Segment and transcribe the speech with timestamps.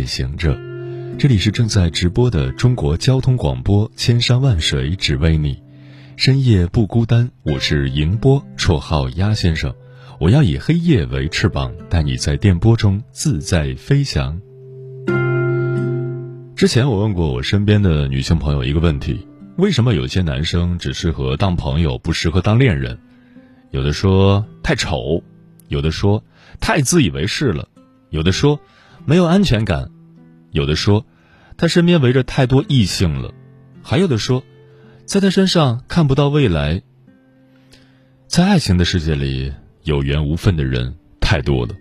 [0.00, 0.58] 夜行者，
[1.18, 5.62] 这里是正在直播的中国交通广播，千山万水只为你，
[6.16, 7.30] 深夜不孤单。
[7.42, 9.74] 我是迎波，绰号鸭先生。
[10.18, 14.40] 我要以黑夜为翅膀，带你在电波中自在飞翔。
[16.56, 22.98] 之前我问过我身边的女性朋友一个问题：为什么有些男生只适合当朋友，不适合当恋人？
[23.70, 25.22] 有的说太丑，
[25.68, 26.24] 有的说
[26.58, 27.68] 太自以为是了，
[28.08, 28.58] 有的说
[29.04, 29.90] 没有安全感，
[30.50, 31.06] 有的说
[31.56, 33.32] 他身边围着太多异性了，
[33.82, 34.44] 还有的说
[35.04, 36.82] 在他身上看不到未来。
[38.26, 39.52] 在爱情的世界里。
[39.84, 41.74] 有缘无分的人太多了，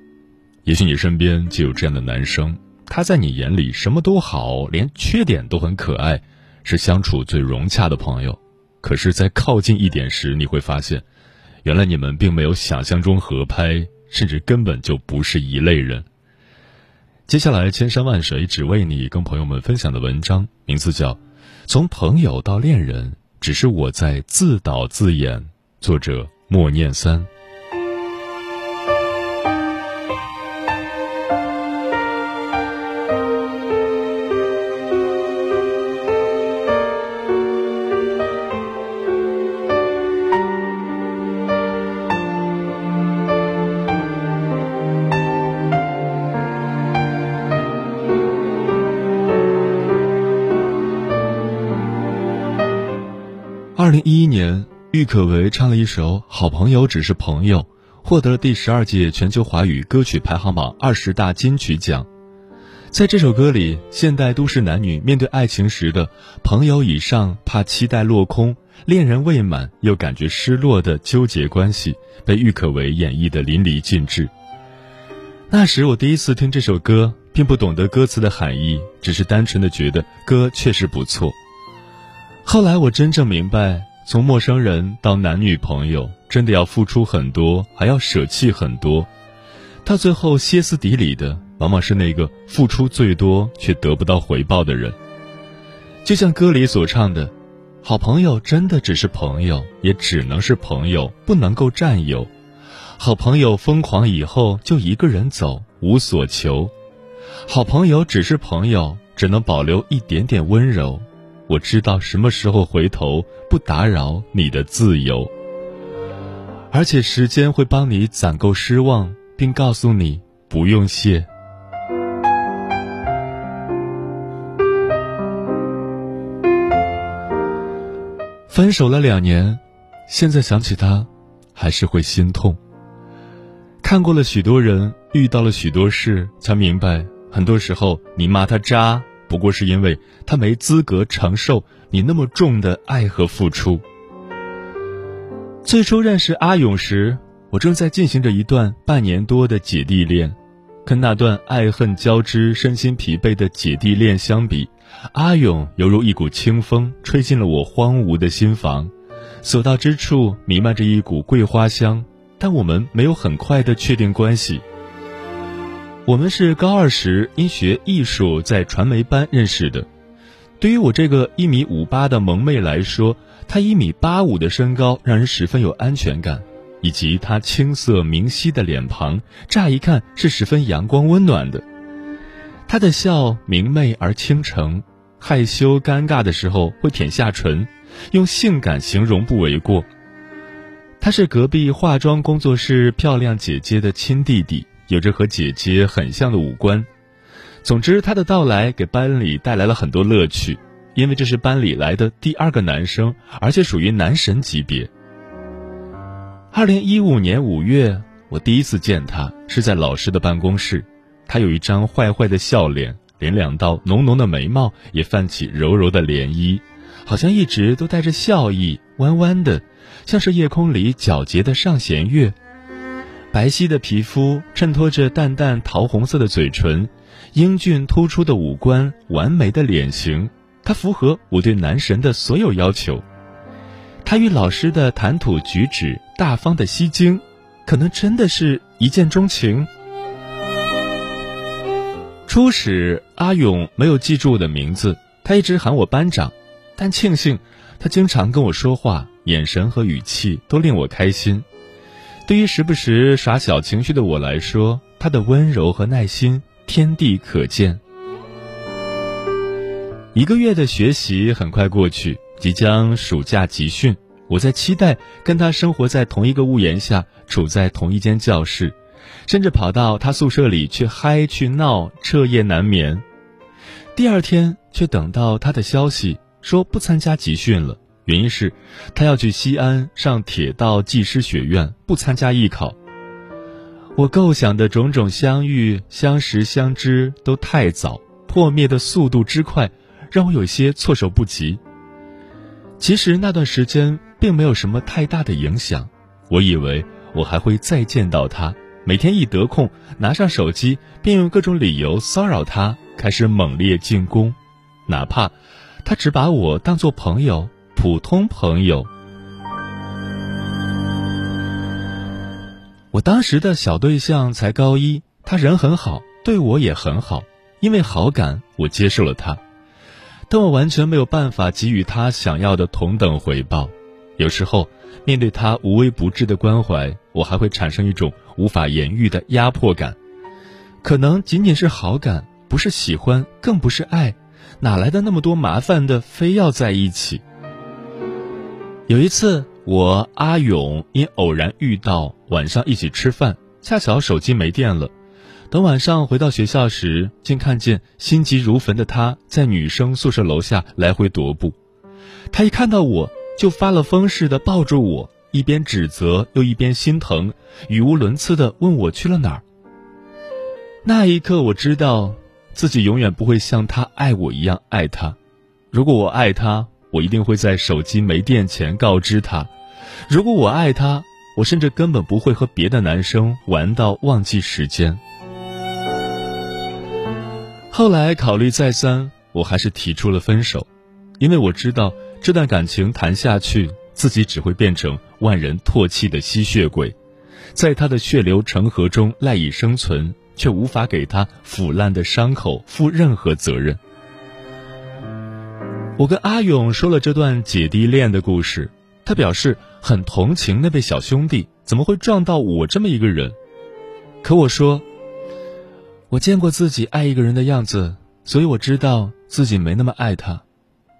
[0.64, 6.20] 也许你身边就有这样的男生，他在你眼里什么都好，连缺点都很可爱，
[6.64, 8.40] 是相处最融洽的朋友。
[8.80, 11.04] 可是，在靠近一点时，你会发现，
[11.64, 16.02] 原来你们并没有想象中合拍，甚至根本就不是一类人。
[17.30, 21.14] 接下来，千山万水只为你跟朋友们分享的文章，名字叫
[21.68, 25.40] 《从朋友到恋人，只是我在自导自演》，
[25.80, 27.24] 作者莫念三。
[55.10, 57.62] 可唯唱了一首《好朋友只是朋友》，
[58.04, 62.06] 获得了第十二届全球华语歌曲排行榜二十大金曲奖。
[62.92, 66.08] 在这首歌里，现代都市男女面对爱情时的
[66.44, 68.56] 朋友以上怕期待落空，
[68.86, 74.30] 恋人未满又感觉失落的纠结关系，被郁可唯演绎的淋漓尽致。
[75.50, 81.32] 那时我第一次听这首歌，并不懂得歌词的含义，只是单纯的觉得歌确实不错。
[82.44, 83.82] 后来我真正明白，
[84.12, 89.06] 从陌生人到男女朋友，真的要付出很多，还要舍弃很多。
[89.86, 94.92] 到最后，歇斯底里的往往是那个付出最多却得不到回报的人。
[96.04, 97.30] 就像歌里所唱的
[97.86, 102.28] ：“好朋友真的只是朋友，也只能是朋友，不能够占有。
[102.98, 106.68] 好朋友疯狂以后就一个人走，无所求。
[107.48, 111.00] 好朋友只是朋友，只能保留一点点温柔。”
[111.50, 115.28] 我知道什么时候回头，不打扰你的自由。
[116.72, 121.26] 而且时间会帮你攒够失望，并告诉你不用谢。
[128.48, 129.58] 分手了两年，
[130.08, 131.08] 现在想起他，
[131.52, 132.56] 还是会心痛。
[133.82, 139.02] 看过了许多人，遇到了许多事，才明白，很多时候你骂他渣。
[139.30, 143.80] 不过是因为他没资格承受你那么重的爱和付出。
[145.64, 147.18] 最初认识阿勇时，
[147.52, 150.36] 我正在进行着一段半年多的姐弟恋，
[150.86, 154.68] 跟那段爱恨交织、身心疲惫的姐弟恋相比，
[155.14, 158.90] 阿勇犹如一股清风，吹进了我荒芜的心房，
[159.42, 162.04] 所到之处弥漫着一股桂花香。
[162.42, 164.62] 但我们没有很快的确定关系。
[166.10, 169.86] 我们是高二时因学艺术在传媒班认识的。
[170.60, 173.16] 对于我这个一米五八的萌妹来说，
[173.48, 176.42] 她一米八五的身高让人十分有安全感，
[176.82, 181.62] 以及她青涩明晰的脸庞，乍一看是十分阳光温暖的。
[182.68, 184.82] 她的笑明媚而倾城，
[185.20, 187.68] 害羞尴尬的时候会舔下唇，
[188.14, 189.86] 用性感形容不为过。
[191.00, 194.66] 他是隔壁化妆工作室漂亮姐姐的亲弟弟。
[194.90, 196.84] 有着和姐姐很像的五官，
[197.62, 200.58] 总之，他的到来给班里带来了很多乐趣，
[200.96, 204.90] 因为这是班里来的第二个男生，而且属于男神级别。
[206.52, 210.84] 二零一五年五月，我第一次见他是在老师的办公室，
[211.28, 216.60] 他有一张坏坏的笑脸，连两道浓浓的眉毛也泛起柔柔的涟漪，
[217.06, 219.62] 好像一直都带着笑意，弯弯的，
[220.08, 222.34] 像是夜空里皎洁的上弦月。
[223.32, 226.90] 白皙的皮肤衬托着淡淡桃红色的嘴唇，
[227.34, 230.28] 英俊突出的五官，完美的脸型，
[230.64, 233.04] 他符合我对男神的所有要求。
[234.04, 237.22] 他与老师的谈吐举止大方的吸睛，
[237.68, 239.68] 可能真的是一见钟情。
[242.26, 246.32] 初始，阿勇没有记住我的名字，他一直喊我班长，
[246.76, 247.38] 但庆幸
[247.78, 251.44] 他经常跟我说话，眼神和语气都令我开心。
[252.30, 257.80] 对于时不时耍小情绪的我来说，他的温柔和耐心天地可见。
[260.14, 263.98] 一个月的学习很快过去，即将暑假集训，
[264.28, 268.72] 我在期待跟他生活在同一个屋檐下，处在同一间教室，
[269.26, 273.02] 甚至跑到他宿舍里去嗨去闹，彻夜难眠。
[273.96, 277.80] 第二天却等到他的消息，说不参加集训了。
[278.10, 278.52] 原因是，
[278.96, 282.74] 他要去西安上铁道技师学院，不参加艺考。
[283.96, 289.70] 我构想的种种相遇、相识、相知都太早，破灭的速度之快，
[290.12, 291.60] 让我有些措手不及。
[292.80, 295.88] 其实那段时间并没有什么太大的影响，
[296.32, 296.84] 我以为
[297.14, 298.56] 我还会再见到他，
[298.86, 299.70] 每天一得空
[300.00, 304.34] 拿上手机，便用各种理由骚扰他，开始猛烈进攻，
[304.88, 305.30] 哪怕
[305.86, 307.48] 他只把我当做朋友。
[307.82, 308.86] 普通朋友，
[312.92, 317.24] 我当时的小对象才高一，他人很好，对我也很好。
[317.62, 319.38] 因为好感，我接受了他，
[320.28, 323.70] 但我完全没有办法给予他想要的同等回报。
[324.18, 324.68] 有时候，
[325.06, 329.96] 面对他无微不至的关怀，我还会产生一种无法言喻的压迫感。
[330.84, 334.16] 可能仅仅是好感，不是喜欢，更不是爱，
[334.60, 337.22] 哪来的那么多麻烦的，非要在一起？
[338.90, 344.90] 有一次，我阿勇因偶然遇到，晚上一起吃饭，恰巧手机没电了。
[345.52, 351.54] 等晚上回到学校时，竟看见心急如焚的他在女生宿舍楼下来回踱步。
[352.32, 357.32] 他一看到我就发了疯似的抱住我，一边指责又一边心疼，
[357.68, 359.44] 语无伦次的问我去了哪儿。
[360.84, 362.16] 那一刻，我知道
[362.54, 365.16] 自己永远不会像他爱我一样爱他。
[365.70, 369.48] 如果我爱他，我一定会在手机没电前告知他。
[370.10, 371.04] 如果我爱他，
[371.36, 374.98] 我甚至根本不会和别的男生玩到忘记时间。
[377.72, 380.68] 后来考虑再三，我还是提出了分手，
[381.20, 386.94] 因为我知道这段感情谈下去，自己只会变成万人唾弃的吸血鬼，
[387.54, 393.78] 在他的血流成河中赖以生存，却无法给他腐烂的伤口负任何责任。
[396.00, 398.72] 我跟阿勇说了这段姐弟恋的故事，
[399.04, 403.34] 他表示很同情那位小兄弟，怎么会撞到我这么一个人？
[404.24, 404.82] 可我说，
[406.08, 410.42] 我见过自己爱一个人的样子，所以我知道自己没那么爱他。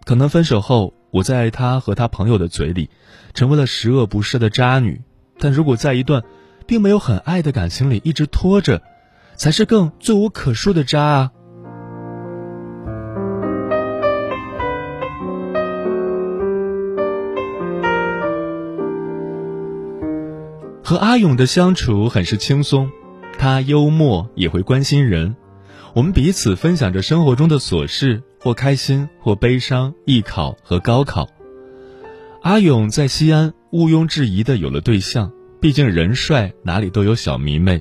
[0.04, 2.90] 可能分手后，我在他和他朋友的嘴里，
[3.34, 5.02] 成为了十恶不赦的渣女。
[5.38, 6.26] 但如果在一段，
[6.68, 8.82] 并没有很爱的感情里一直拖着，
[9.38, 11.32] 才是更罪无可恕的渣啊！
[20.90, 22.90] 和阿勇的相处很是轻松，
[23.38, 25.36] 他幽默也会关心人，
[25.94, 31.30] 我们彼此分享着生活中的琐事，或开心或悲伤，艺考和高考。
[32.42, 35.32] 阿勇在西安毋庸置疑的有了对象，
[35.62, 37.80] 毕竟人帅，哪里都有小迷妹。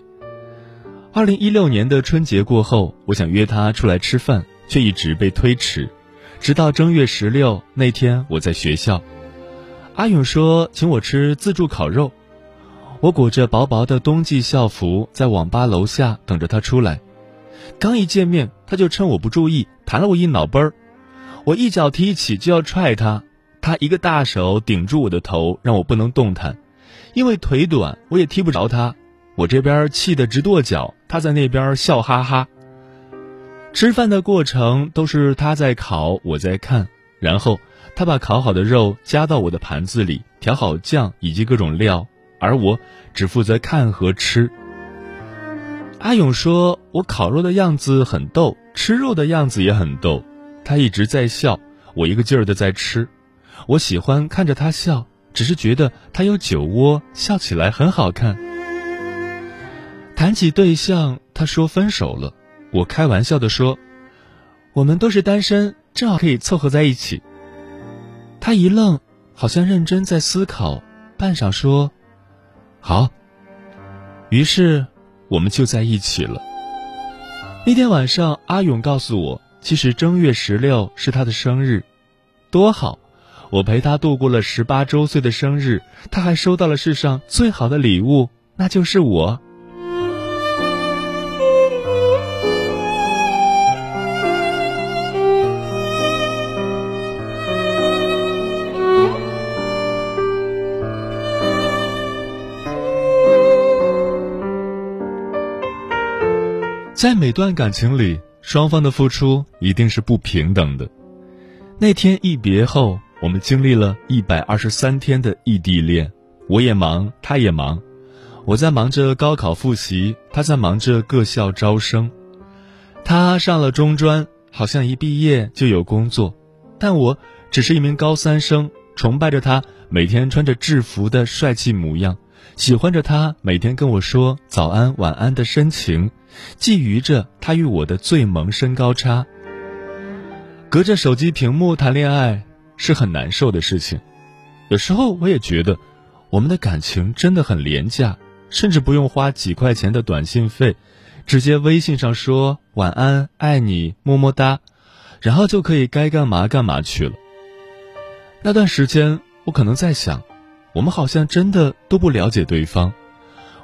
[1.14, 5.88] 二零一六年的春节过后，我想约他出来吃饭，却一直被推迟，
[6.40, 9.02] 直到正月十六那天，我在学校，
[9.94, 12.12] 阿勇说请我吃自助烤肉。
[13.00, 17.00] 我裹着薄薄的冬季校服，在网吧楼下等着他出来。
[17.78, 20.74] 刚一见面，他就趁我不注意弹了我一脑崩儿。
[21.44, 23.22] 我一脚踢起就要踹他，
[23.60, 26.58] 他一个大手顶住我的头，让我不能动弹。
[27.14, 28.96] 因为腿短，我也踢不着他。
[29.36, 32.48] 我这边气得直跺脚，他在那边笑哈哈。
[33.72, 36.88] 吃饭的过程都是他在烤，我在看。
[37.20, 37.60] 然后
[37.94, 42.08] 他把烤好的肉夹到我的盘子里，调好酱以及各种料。
[42.38, 42.78] 而我
[43.14, 44.50] 只负责看和吃。
[45.98, 50.24] 阿勇说：“我烤肉的样子很逗，吃肉的样子也很逗。”
[50.64, 51.58] 他一直在笑，
[51.94, 53.08] 我一个劲儿的在吃。
[53.66, 58.38] 我喜欢看着他笑，只是觉得他有酒窝，笑起来很好看。
[60.14, 62.34] 谈起对象，他说分手了。
[62.70, 63.78] 我开玩笑的说
[64.74, 67.22] ：“我们都是单身，正好可以凑合在一起。”
[68.40, 69.00] 他一愣，
[69.34, 70.82] 好像认真在思考，
[71.16, 71.90] 半晌说。
[72.80, 73.10] 好，
[74.30, 74.86] 于是
[75.28, 76.40] 我们就在一起了。
[77.66, 81.84] 那天晚上，阿勇告诉我，其实正月十六是他的生日，
[82.50, 82.98] 多好！
[83.50, 89.40] 我陪他度过了十八周岁的生日，他还收到了世上最好的礼物，那就是我。
[106.98, 110.90] 在每段感情里，双方的付出一定是不平等的。
[111.78, 116.10] 那天一别后，我们经历了一百二十三天的异地恋，
[116.48, 117.80] 我也忙，他也忙。
[118.44, 122.10] 我在忙着高考复习，他在忙着各校招生。
[123.04, 126.34] 他上了中专，好像一毕业就有工作，
[126.80, 127.16] 但我
[127.52, 132.16] 只是一名高三生，崇拜着他每天穿着制服的帅气模样，
[132.56, 136.10] 喜欢着他每天跟我说早安晚安的深情。
[136.60, 139.26] 觊觎着他与我的最萌身高差。
[140.68, 142.44] 隔着手机屏幕谈恋爱
[142.76, 144.00] 是很难受的事情，
[144.68, 145.76] 有时候我也觉得，
[146.30, 148.18] 我们的感情真的很廉价，
[148.50, 150.76] 甚至不用花几块钱的短信费，
[151.26, 154.60] 直接微信上说晚安、爱你、么么哒，
[155.20, 157.14] 然后就可以该干嘛干嘛去了。
[158.42, 160.22] 那段时间，我可能在想，
[160.74, 162.92] 我们好像真的都不了解对方。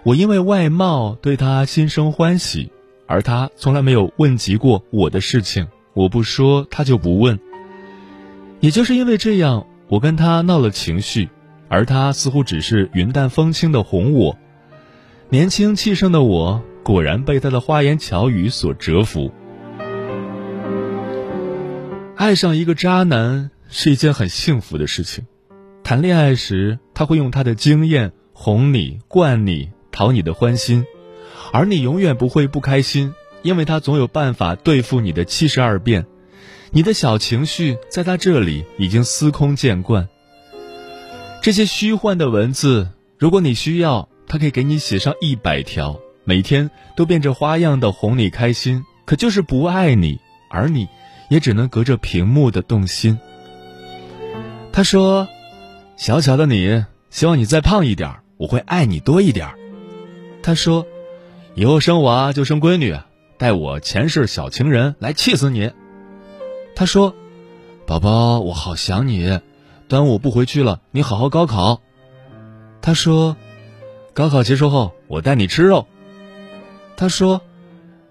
[0.03, 2.71] 我因为外貌对他心生欢喜，
[3.07, 5.67] 而他从来没有问及过我的事情。
[5.95, 7.39] 我不说，他就不问。
[8.61, 11.29] 也就是因为这样，我跟他闹了情绪，
[11.69, 14.37] 而他似乎只是云淡风轻的哄我。
[15.29, 19.33] 年轻气盛的我，果然被他的花言巧语所折服。
[22.17, 25.25] 爱上一个渣男是一件很幸福的事情。
[25.85, 29.71] 谈恋爱时，他会用他的经验哄你、惯你。
[29.97, 30.85] 讨你的欢心，
[31.53, 36.05] 而你永远不会不开心，因为他总有办法对付你的七十二变。
[36.73, 40.09] 你的小情绪在他这里已经司空见惯。
[41.41, 42.89] 这些虚幻的文字，
[43.19, 50.19] 如果你需要，他可以给你写上一百条，每天都变着花样的哄你开心，可就是不爱你，
[50.51, 50.89] 而你
[51.31, 53.17] 也只能隔着屏幕的动心。
[54.73, 55.29] 他说
[55.97, 59.49] ：“小小的你，希望你再胖一点，我会爱你多一点。”
[60.43, 60.87] 他说
[61.55, 62.99] ：“以后生娃就生闺女，
[63.39, 65.71] 带我前世小情人来气死你。”
[66.75, 67.15] 他说
[67.87, 69.41] ：“宝宝，我好想你，
[69.89, 71.81] 端午不回去了，你好好高考。”
[72.83, 73.37] 他说
[74.13, 75.87] ：“高考结束后，我带你吃肉。”
[76.97, 77.41] 他说：“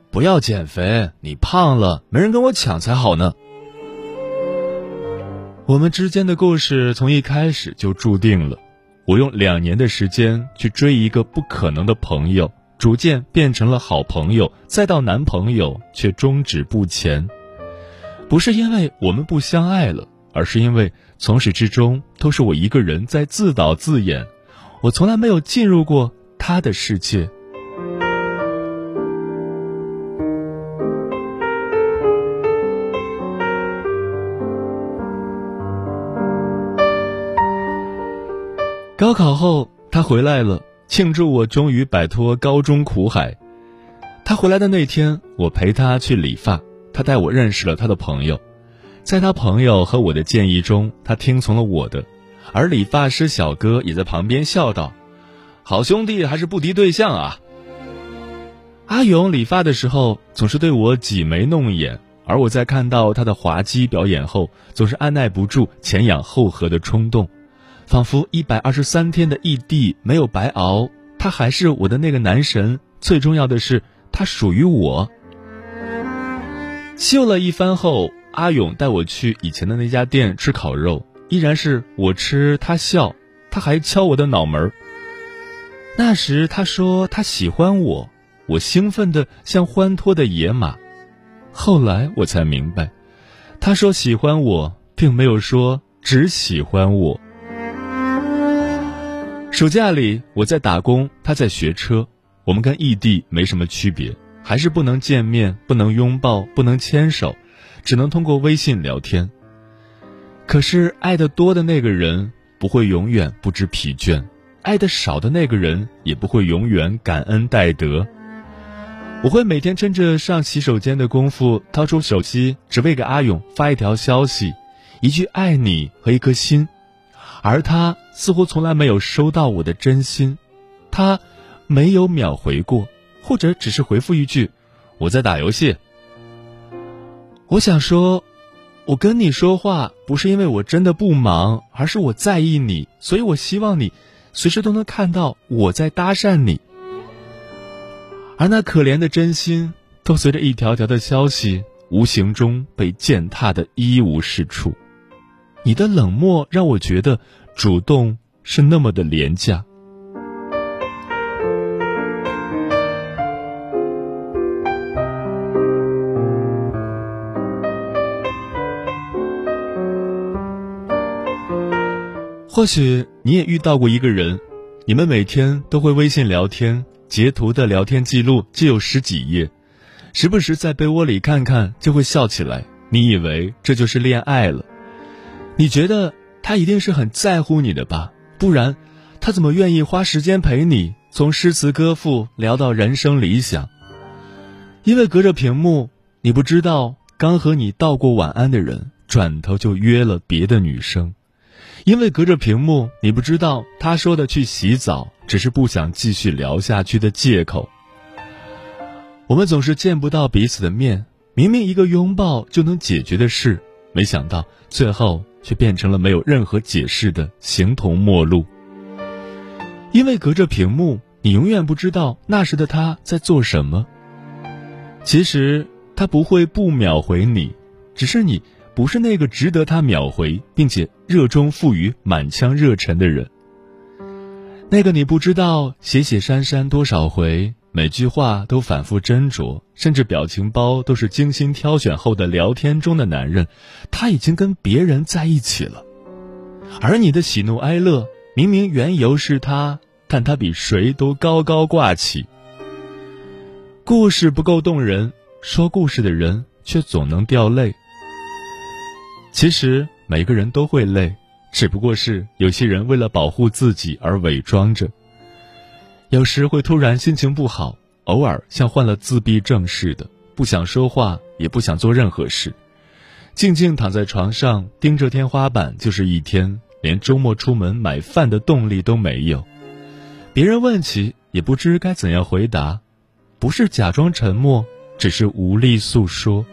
[0.09, 3.33] 不要减肥，你胖了没人跟我抢才好呢。”
[5.65, 8.57] 我们之间的故事从一开始就注定了。
[9.05, 17.25] 我用两年的时间去追一个不可能的朋友，逐渐变成了好朋友，再到男朋友，却终止不前。
[18.27, 24.25] 不是因为我们不相爱了，而是因为从始至终都是我一个人在自导自演，
[24.81, 27.29] 我从来没有进入过他的世界。
[38.95, 43.35] 高考后，他回来了，庆祝我终于摆脱高中苦海。
[44.23, 46.61] 他回来的那天，我陪他去理发，
[46.93, 48.39] 他带我认识了他的朋友。
[49.01, 52.05] 在他朋友和我的建议中，他听从了我的，
[52.51, 54.93] 而理发师小哥也在旁边笑道
[55.63, 57.39] ：“好兄弟还是不敌对象啊。”
[58.85, 67.27] 阿勇理发的时候总是对我挤眉弄眼，而我在看到他的滑稽表演后，总是按耐不住前仰后合的冲动。
[67.85, 72.79] 仿佛一百二十三天的异地没有白熬，他还是我的那个男神。
[72.99, 75.11] 最重要的是，他属于我。
[76.95, 83.15] 秀了一番后，阿勇带我去以前的那家店吃烤肉，依然是我吃他笑，
[83.51, 84.71] 他还敲我的脑门
[85.97, 88.09] 那时他说他喜欢我，
[88.47, 90.77] 我兴奋的像欢脱的野马。
[91.51, 92.91] 后来我才明白，
[93.59, 97.19] 他说喜欢我，并没有说只喜欢我。
[99.53, 102.07] 暑假里我在打工，他在学车，
[102.43, 104.11] 我们跟异地没什么区别，
[104.43, 107.35] 还是不能见面，不能拥抱，不能牵手，
[107.83, 109.29] 只能通过微信聊天。
[110.47, 114.23] 可是爱的多的那个人不会永远不知疲倦，
[114.63, 118.07] 爱的少的那个人也不会永远感恩戴德。
[119.23, 124.51] 我会每天趁着上洗手间的功夫掏出手机，只为给阿勇发一条消息，
[124.99, 126.67] 一句爱你和一颗心。
[127.43, 130.37] 而他似乎从来没有收到我的真心，
[130.91, 131.19] 他
[131.67, 132.87] 没有秒回过，
[133.21, 134.51] 或者只是回复一句
[134.99, 135.75] “我在打游戏”。
[137.47, 138.23] 我想说，
[138.85, 143.91] 我跟你说话不是因为我真的不忙，而是我在意你，所以我希望你
[144.31, 146.59] 随时都能看到我在搭讪你。
[148.37, 154.73] 而那可怜的真心，都随着一条条的消息，无形中被践踏的一无是处。
[155.63, 157.19] 你的冷漠让我觉得
[157.55, 159.63] 主动是那么的廉价。
[172.49, 174.39] 或许你也遇到过一个人，
[174.85, 179.49] 你们每天都会微信聊天，截图的聊天记录就有十几页，
[180.13, 182.63] 时不时在被窝里看看就会笑起来。
[182.89, 184.63] 你以为这就是恋爱了？
[185.55, 186.13] 你觉得
[186.43, 188.11] 他一定是很在乎你的吧？
[188.37, 188.75] 不然，
[189.21, 193.69] 他怎么愿意花时间陪你，从诗词歌赋聊到人生理想？
[194.83, 195.89] 因为隔着屏幕，
[196.21, 201.15] 你不知道刚和你道过晚安的人，转头就约了别的女生。
[201.85, 207.69] 因为隔着屏幕，你不知道他说的去洗澡只是不想继续聊下去的借口。
[209.27, 213.61] 我们总是见不到彼此的面，明明一个拥抱就能解决的事，
[213.93, 218.43] 没想到最后却变成了没有任何解释的形同陌路。
[219.91, 223.85] 因为隔着屏幕，你永远不知道那时的他在做什么。
[225.03, 227.53] 其实他不会不秒回你，
[227.93, 228.41] 只是你。
[228.75, 233.29] 不是那个值得他秒回并且热衷赋予满腔热忱的人。
[234.71, 243.47] 那个你不知道写写删删多少回，每句话都反复斟酌，甚至表情包都是精心挑选后的聊天中的男人，
[243.89, 245.83] 他已经跟别人在一起了。
[246.81, 252.27] 而你的喜怒哀乐，明明缘由是他，但他比谁都高高挂起。
[253.83, 255.11] 故事不够动人，
[255.41, 257.73] 说故事的人却总能掉泪。
[259.31, 261.15] 其实每个人都会累，
[261.51, 264.87] 只不过是有些人为了保护自己而伪装着。
[266.13, 272.53] 有时会突然心情不好，偶尔像患了自闭症似的，不想说话，也不想做任何事，
[273.33, 279.43] 静静躺在床上盯着天花板就是一天，连周末出门买饭的动力都没有。
[280.33, 282.79] 别人问起，也不知该怎样回答，
[283.39, 284.63] 不是假装沉默，
[284.99, 286.45] 只是无力诉说。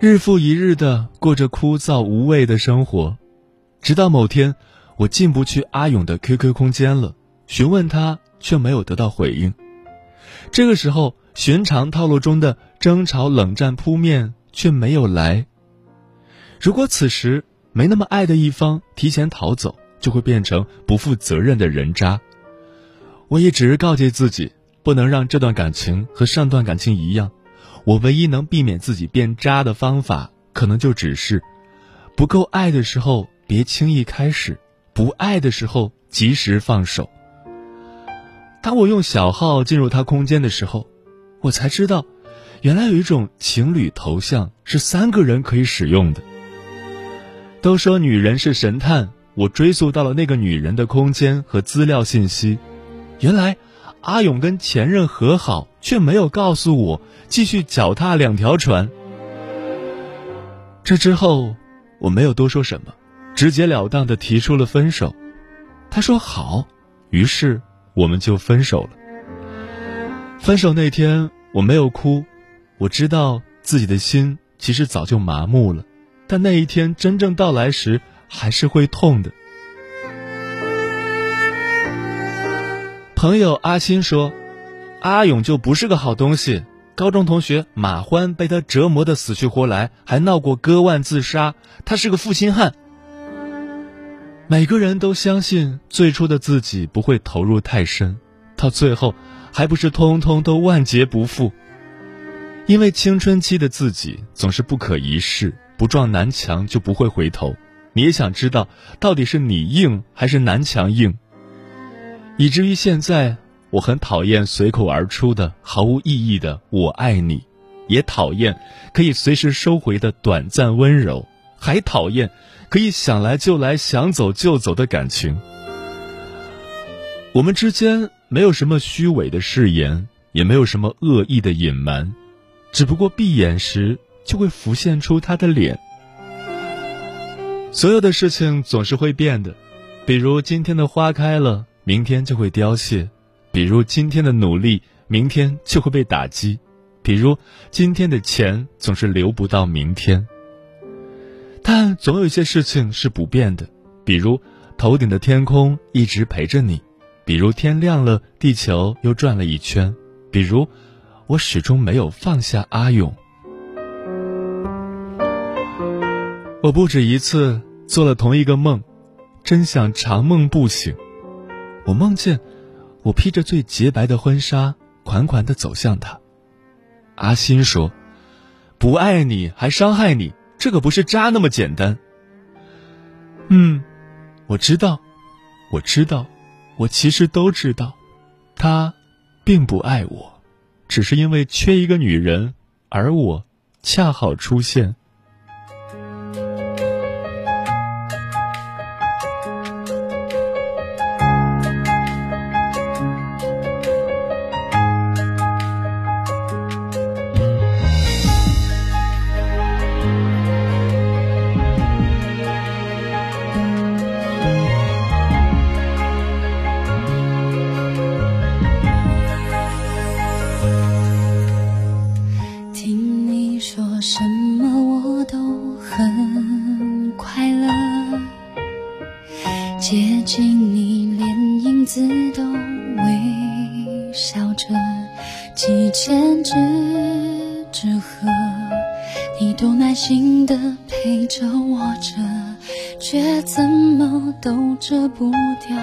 [0.00, 3.18] 日复一日的过着枯燥无味的生活，
[3.82, 4.54] 直到某天，
[4.96, 7.16] 我进不去阿勇的 QQ 空间了，
[7.48, 9.52] 询问他却没有得到回应。
[10.52, 15.46] 这个时候，寻常套路中的争吵冷战扑面却没有来。
[16.60, 22.20] 如果此时没那么爱的一方提前逃走，就会变成不负责任的人渣。
[23.26, 24.52] 我一直告诫自己，
[24.84, 27.32] 不能让这段感情和上段感情一样。
[27.88, 31.42] 我唯一能避免自己变渣的方法，可能就只是，
[32.18, 34.58] 不够爱的时候别轻易开始，
[34.92, 37.08] 不爱的时候及时放手。
[38.62, 40.86] 当我用小号进入他空间的时候，
[41.40, 42.04] 我才知道，
[42.60, 46.20] 原来有一种情侣头像是三个人可以使用的。
[47.62, 52.58] 都说女人是神探，我追溯到了那个女人的空间和资料信息，
[53.20, 53.56] 原来。
[54.00, 58.88] 阿勇跟前任和好，却没有告诉我继续脚踏两条船。
[60.84, 61.56] 这之后，
[61.98, 62.94] 我没有多说什么，
[63.34, 65.14] 直截了当的提出了分手。
[65.90, 66.66] 他说好，
[67.10, 67.60] 于是
[67.94, 68.90] 我们就分手了。
[70.38, 72.24] 分手那天，我没有哭，
[72.78, 75.84] 我知道自己的心其实早就麻木了，
[76.26, 79.32] 但那一天真正到来时，还是会痛的。
[83.18, 84.32] 朋友阿新说
[85.02, 86.62] ：“阿勇就不是个好东西。
[86.94, 91.56] 高中同学马欢被他折磨的死去活来，还闹过割腕自杀。
[91.84, 92.74] 他是个负心汉。
[94.46, 98.18] 每个人都相信最初的自己不会投入太深，
[98.54, 99.16] 到最后
[99.52, 101.50] 还不是通通都万劫不复？
[102.68, 107.56] 因为青春期的自己总是不可一世，不撞南墙就不会回头。
[107.94, 108.68] 你也想知道，
[109.00, 111.18] 到底是你硬还是南墙硬？”
[112.40, 113.36] 以至于现在，
[113.70, 117.42] 我很讨厌随口而出的毫无意义的“我爱你”，
[117.88, 118.60] 也讨厌
[118.94, 121.26] 可以随时收回的短暂温柔，
[121.58, 122.30] 还讨厌
[122.68, 125.36] 可以想来就来、想走就走的感情。
[127.32, 132.14] 我们之间没有什么虚伪的誓言，也没有什么恶意的隐瞒，
[132.70, 135.76] 只不过闭眼时就会浮现出他的脸。
[137.72, 139.56] 所有的事情总是会变的，
[140.06, 143.08] 比如今天的花开了，明天就会凋谢；
[143.50, 146.58] 比如今天的努力，明天就会被打击；
[147.00, 147.34] 比如
[147.70, 150.28] 今天的钱总是留不到明天。
[151.62, 153.66] 但总有一些事情是不变的，
[154.04, 154.38] 比如
[154.76, 156.78] 头顶的天空一直陪着你，
[157.24, 159.96] 比如天亮了，地球又转了一圈，
[160.30, 160.68] 比如
[161.26, 163.16] 我始终没有放下阿勇。
[166.62, 168.82] 我不止一次做了同一个梦，
[169.42, 170.94] 真想长梦不醒。
[171.88, 172.38] 我梦见
[173.02, 174.74] 我披着最洁白的婚纱，
[175.04, 176.20] 款款的走向他。
[177.14, 177.90] 阿心说
[178.76, 181.96] ：“不爱你还伤害你。”这可不是渣那么简单。
[183.48, 183.82] 嗯，
[184.46, 185.00] 我知道，
[185.72, 186.26] 我知道，
[186.76, 187.94] 我其实都知道，
[188.54, 188.92] 他
[189.42, 190.42] 并不爱我，
[190.88, 192.52] 只是因为缺一个女人，
[192.90, 193.44] 而我
[193.82, 194.94] 恰好出现。
[244.40, 245.32] 都遮不
[245.66, 245.76] 掉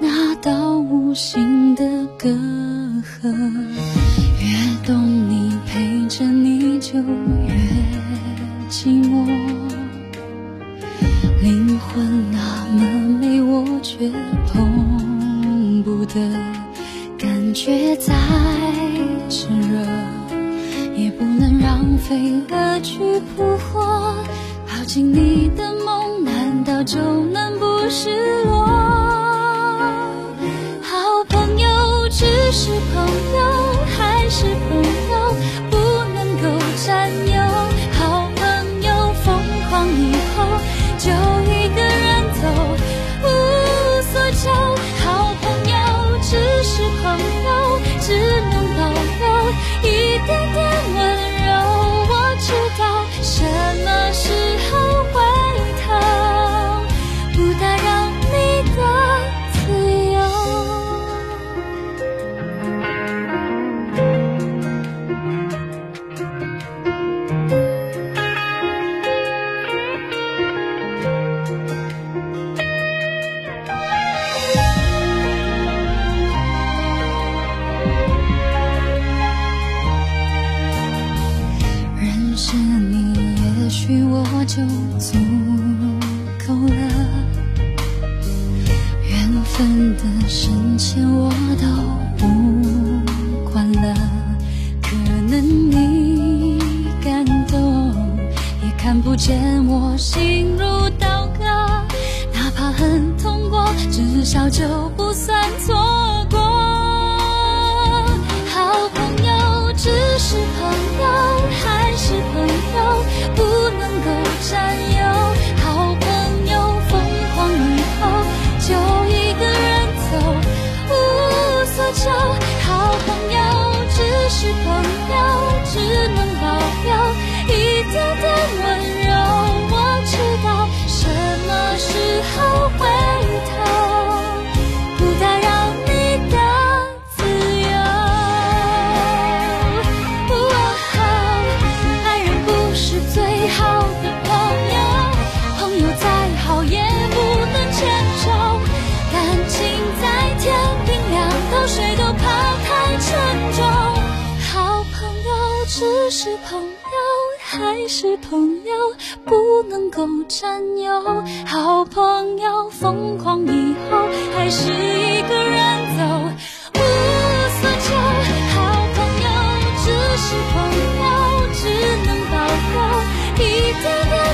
[0.00, 3.32] 那道无形的隔阂。
[4.40, 7.54] 越懂你，陪着你就越
[8.70, 9.26] 寂寞。
[11.42, 12.38] 灵魂那
[12.72, 14.08] 么美，我却
[14.46, 16.14] 碰不得。
[17.18, 18.14] 感觉再
[19.28, 19.84] 炽热，
[20.96, 24.14] 也不能让飞蛾去扑火。
[24.68, 26.04] 靠近你的梦。
[26.24, 27.43] 难道就能
[27.94, 28.10] 失
[28.42, 28.53] 落？
[125.08, 125.43] know.
[156.24, 156.68] 是朋友
[157.38, 158.72] 还是朋友
[159.26, 161.22] 不能够占有。
[161.44, 166.00] 好朋友疯狂以后还是一个人走
[166.76, 166.80] 无
[167.60, 167.94] 所求。
[168.54, 168.56] 好
[168.94, 169.28] 朋友
[169.84, 170.54] 只是朋
[170.96, 171.04] 友
[171.52, 171.68] 只
[172.06, 172.32] 能保
[172.72, 173.44] 留一
[173.82, 174.33] 点点